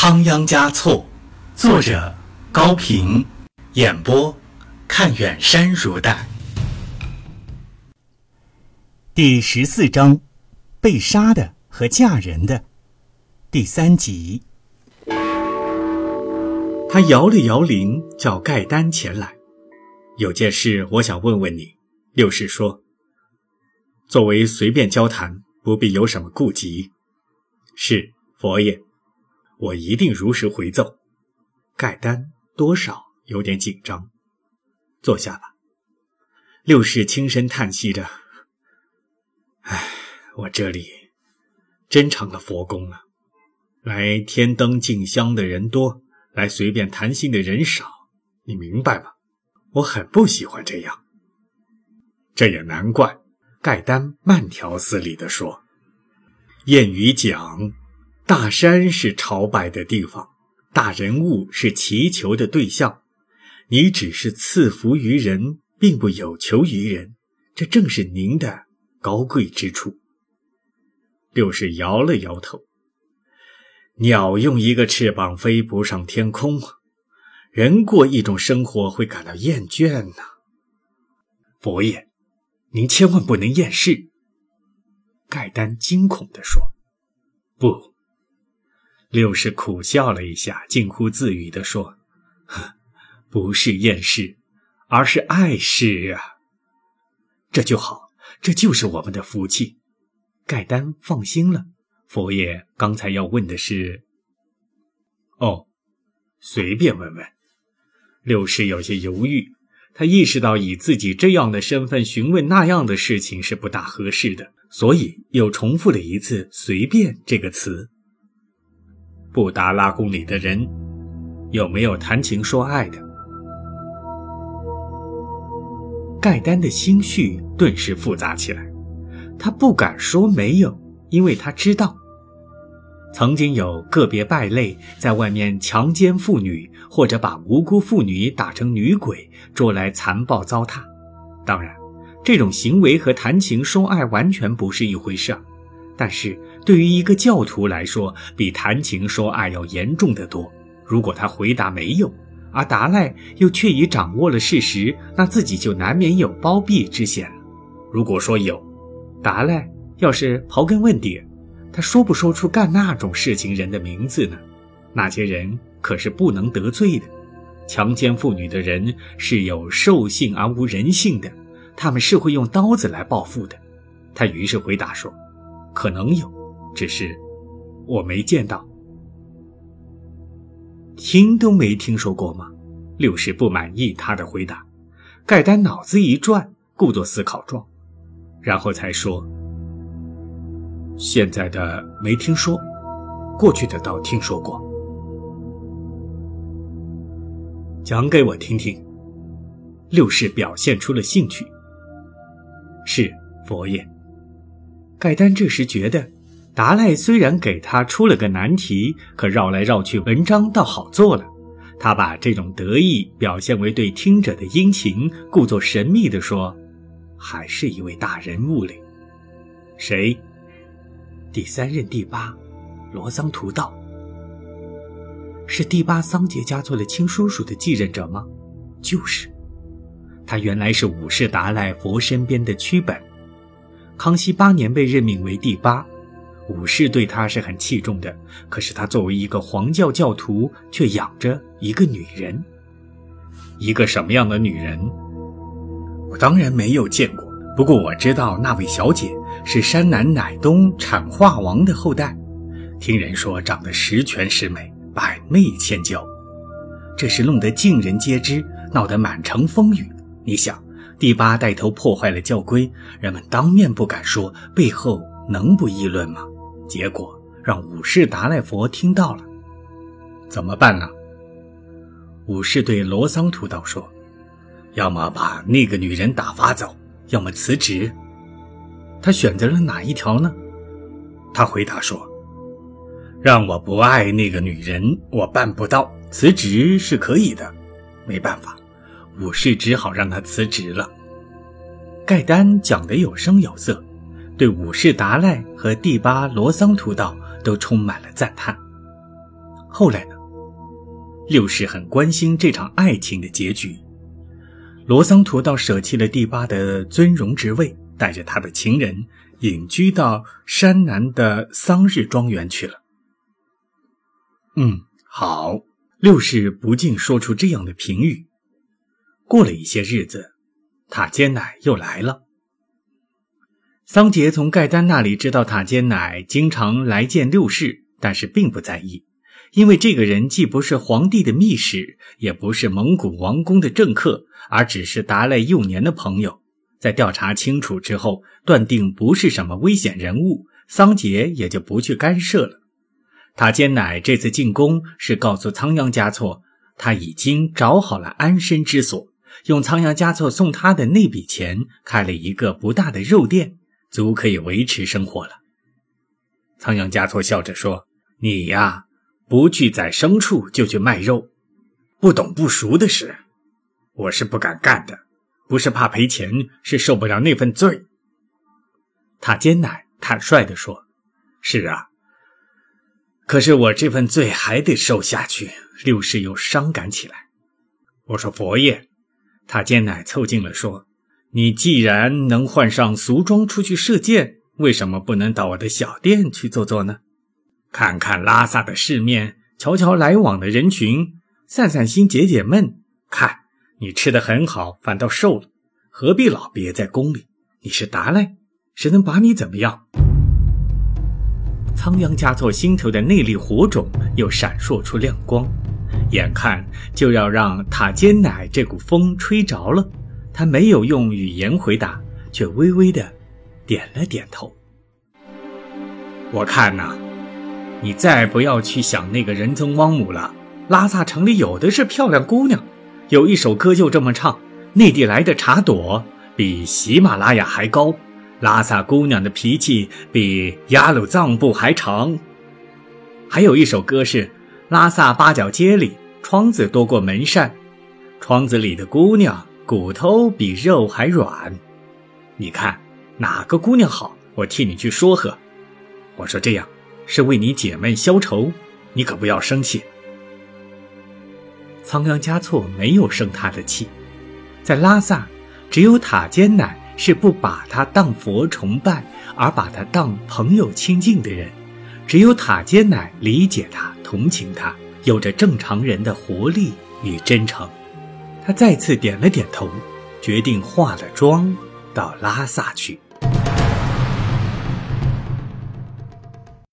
[0.00, 1.04] 仓央嘉措，
[1.56, 2.14] 作者
[2.52, 3.26] 高平，
[3.72, 4.38] 演播
[4.86, 6.24] 看远山如黛。
[9.12, 10.20] 第十四章，
[10.80, 12.62] 被杀的和嫁人的，
[13.50, 14.44] 第三集。
[16.88, 19.34] 他摇了摇铃，叫盖丹前来。
[20.16, 21.74] 有件事我想问问你。
[22.12, 22.82] 六世说
[24.06, 26.92] ：“作为随便交谈，不必有什么顾忌。”
[27.74, 28.80] 是佛爷，
[29.58, 30.98] 我一定如实回奏。
[31.76, 34.10] 盖丹多少有点紧张，
[35.02, 35.54] 坐下吧。
[36.64, 38.08] 六世轻声叹息着
[39.62, 39.88] ：“唉，
[40.36, 40.86] 我这里
[41.88, 43.02] 真成了佛宫了，
[43.82, 46.02] 来天灯敬香的人多，
[46.32, 47.88] 来随便谈心的人少，
[48.44, 49.12] 你明白吗？
[49.72, 51.04] 我很不喜欢这样。
[52.34, 53.18] 这也难怪。”
[53.60, 55.64] 盖丹慢条斯理地说。
[56.66, 57.72] 谚语讲，
[58.28, 60.28] 大山是朝拜的地方，
[60.74, 63.00] 大人物是祈求的对象。
[63.70, 67.16] 你只是赐福于人，并不有求于人，
[67.54, 68.66] 这正是您的
[69.00, 69.96] 高贵之处。
[71.32, 72.64] 六是摇了摇头。
[73.96, 76.60] 鸟用一个翅膀飞不上天空，
[77.50, 80.22] 人过一种生活会感到厌倦呢。
[81.60, 82.10] 佛爷，
[82.72, 84.10] 您千万不能厌世。
[85.30, 86.74] 盖丹惊恐地说
[87.56, 87.87] ：“不。”
[89.10, 91.96] 六世苦笑了一下，近乎自语地说
[93.30, 94.36] ：“不是厌世，
[94.88, 96.20] 而是爱世啊。
[97.50, 98.10] 这就好，
[98.42, 99.78] 这就是我们的福气。”
[100.46, 101.64] 盖丹放心了。
[102.06, 104.04] 佛爷刚才要问的是……
[105.38, 105.66] 哦，
[106.40, 107.24] 随便问问。
[108.22, 109.52] 六世有些犹豫，
[109.94, 114.52] 他意识到以自己这样的身份询问那样的事情是不大合适的。
[114.70, 117.88] 所以又重复了一次“随便”这个词。
[119.32, 120.66] 布达拉宫里的人
[121.50, 122.98] 有没有谈情说爱的？
[126.20, 128.66] 盖丹的心绪顿时复杂起来。
[129.38, 130.76] 他不敢说没有，
[131.10, 131.96] 因为他知道，
[133.14, 140.80] 曾经有个别败类在外面强奸妇女，或者把无辜妇女打成女鬼，捉来残暴糟蹋。
[141.46, 141.74] 当然。
[142.24, 145.40] 这种行为和谈情说爱完全不是一回事儿，
[145.98, 150.50] 但是对于一个教徒来说，比谈情说爱要严重的多。
[150.84, 152.10] 如果他回答没有，
[152.52, 157.36] 而达赖又确已掌握了事实，那自己就难免有包庇之嫌了。
[157.92, 158.62] 如果说有，
[159.22, 161.20] 达赖要是刨根问底，
[161.72, 164.38] 他说不说出干那种事情人的名字呢？
[164.94, 167.04] 那些人可是不能得罪的，
[167.66, 171.30] 强奸妇女的人是有兽性而无人性的。
[171.76, 173.56] 他们是会用刀子来报复的，
[174.14, 175.12] 他于是回答说
[175.78, 176.28] ：“可能有，
[176.74, 177.16] 只是
[177.86, 178.66] 我没见到，
[180.96, 182.50] 听都没听说过吗？”
[182.98, 184.66] 六世不满意他的回答，
[185.24, 187.64] 盖丹脑子一转，故作思考状，
[188.40, 189.24] 然后才说
[190.98, 192.58] ：“现在的没听说，
[193.38, 194.60] 过去的倒听说过，
[197.84, 198.84] 讲给我听听。”
[199.90, 201.46] 六世表现出了兴趣。
[202.84, 203.08] 是
[203.46, 203.88] 佛爷。
[204.98, 206.10] 盖丹这时觉得，
[206.54, 211.24] 达赖虽然给他出了个难题，可绕来绕去，文章倒好做了。
[211.78, 216.56] 他把这种得意表现为对听者的殷勤，故作神秘地说
[217.16, 218.82] ：“还是一位大人物嘞。”
[219.78, 220.18] 谁？
[221.32, 222.34] 第三任第八，
[222.92, 223.72] 罗桑图道。
[225.46, 228.26] 是第八桑杰家做了亲叔叔的继任者吗？
[228.82, 229.30] 就是。
[230.26, 233.00] 他原来是五世达赖佛身边的曲本，
[233.98, 235.84] 康熙八年被任命为第八，
[236.48, 238.16] 武士对他是很器重的。
[238.48, 242.40] 可是他作为一个黄教教徒，却养着一个女人，
[243.58, 244.78] 一个什么样的女人？
[246.08, 247.24] 我当然没有见过，
[247.56, 249.10] 不过我知道那位小姐
[249.44, 252.16] 是山南乃东产化王的后代，
[252.78, 256.06] 听人说长得十全十美，百媚千娇，
[256.96, 259.86] 这事弄得尽人皆知，闹得满城风雨。
[260.24, 260.62] 你想，
[260.98, 266.26] 第八带头破坏了教规，人们当面不敢说，背后能不议论吗？
[266.68, 269.22] 结果让武士达赖佛听到了，
[270.28, 270.88] 怎么办呢？
[272.26, 273.88] 武士对罗桑图道说
[274.74, 276.76] ：“要么把那个女人打发走，
[277.08, 277.90] 要么辞职。”
[279.00, 280.34] 他选择了哪一条呢？
[281.32, 282.06] 他回答说
[283.22, 287.54] ：“让我不爱那个女人，我办不到；辞职是可以的，
[288.04, 288.56] 没办法。”
[289.20, 290.90] 武士只好让他辞职了。
[292.06, 293.82] 盖丹讲得有声有色，
[294.36, 298.56] 对武士达赖和第八罗桑图道都充满了赞叹。
[299.68, 300.14] 后来呢？
[301.28, 303.76] 六世很关心这场爱情的结局。
[304.86, 309.04] 罗桑图道舍弃了第八的尊荣职位，带着他的情人
[309.40, 312.82] 隐居到山南的桑日庄园去了。
[314.56, 315.60] 嗯，好。
[316.00, 318.27] 六世不禁说出这样的评语。
[319.28, 320.32] 过了一些日子，
[320.88, 322.22] 塔尖乃又来了。
[323.84, 329.04] 桑杰从盖丹那里知道塔尖乃经常来见六世，但是并不在意。
[329.52, 336.40] 因为这个人既不是皇帝的密使，也不是蒙古王宫的政客，而只是达赖幼年的朋友。
[336.78, 342.60] 在调查清楚之后，断定不是什么危险人物，桑杰也就不去干涉了。
[343.36, 346.42] 塔坚乃这次进宫是告诉仓央嘉措，
[346.76, 349.06] 他已经找好了安身之所，
[349.46, 353.58] 用仓央嘉措送他的那笔钱开了一个不大的肉店，
[353.90, 355.38] 足可以维持生活了。
[356.58, 357.86] 仓央嘉措笑着说
[358.20, 358.84] ：“你呀。”
[359.30, 361.28] 不去宰牲畜就去卖肉，
[362.00, 363.14] 不懂不熟的事，
[363.92, 365.00] 我是不敢干的。
[365.46, 366.30] 不是怕赔钱，
[366.62, 367.84] 是受不了那份罪。
[369.20, 370.86] 他艰难坦率地说
[371.42, 371.88] ：“是啊，
[373.26, 375.50] 可是我这份罪还得受下去。”
[375.84, 377.28] 六世又伤感起来。
[378.06, 378.88] 我说：“佛爷。”
[379.48, 380.86] 他艰难凑近了说
[381.32, 386.98] ：“你既然能换上俗装出去射箭，为什么不能到我的小店去坐坐呢？”
[387.72, 391.14] 看看拉萨的世面，瞧瞧来往的人群，
[391.46, 392.76] 散散心，解解闷。
[393.10, 393.38] 看
[393.80, 395.48] 你吃的很好，反倒瘦了，
[395.88, 397.26] 何必老憋在宫里？
[397.62, 398.36] 你是达赖，
[398.74, 399.86] 谁能把你怎么样？
[401.74, 405.46] 仓央嘉措心头的内力火种又闪烁出亮光，
[406.10, 406.64] 眼看
[406.94, 409.86] 就要让塔尖奶这股风吹着了。
[410.32, 412.00] 他没有用语言回答，
[412.30, 413.12] 却微微的
[413.66, 414.52] 点了点头。
[416.32, 416.96] 我看呐。
[417.80, 420.34] 你再不要去想那个仁增汪姆了。
[420.66, 422.60] 拉萨城里有的是漂亮姑娘，
[423.08, 424.36] 有一首歌就这么唱：
[424.72, 427.94] 内地来的茶朵比喜马拉雅还高，
[428.40, 432.18] 拉萨姑娘的脾气比雅鲁藏布还长。
[433.28, 434.28] 还有一首歌是：
[434.68, 437.54] 拉萨八角街里窗子多过门扇，
[438.20, 441.54] 窗子里的姑娘骨头比肉还软。
[442.36, 442.78] 你看
[443.16, 445.36] 哪个姑娘好，我替你去说和。
[446.16, 446.66] 我说这样。
[447.10, 448.52] 是为你解闷消愁，
[448.92, 449.82] 你可不要生气。
[451.82, 453.88] 仓央嘉措没有生他的气，
[454.62, 455.26] 在拉萨，
[455.70, 459.02] 只有塔尖乃是不把他当佛崇拜，
[459.34, 461.48] 而把他当朋友亲近的人，
[462.06, 464.74] 只有塔尖乃理解他、同情他，
[465.04, 466.72] 有着正常人的活力
[467.02, 467.68] 与真诚。
[468.42, 469.68] 他再次点了点头，
[470.22, 471.54] 决定化了妆
[471.92, 472.98] 到拉萨去。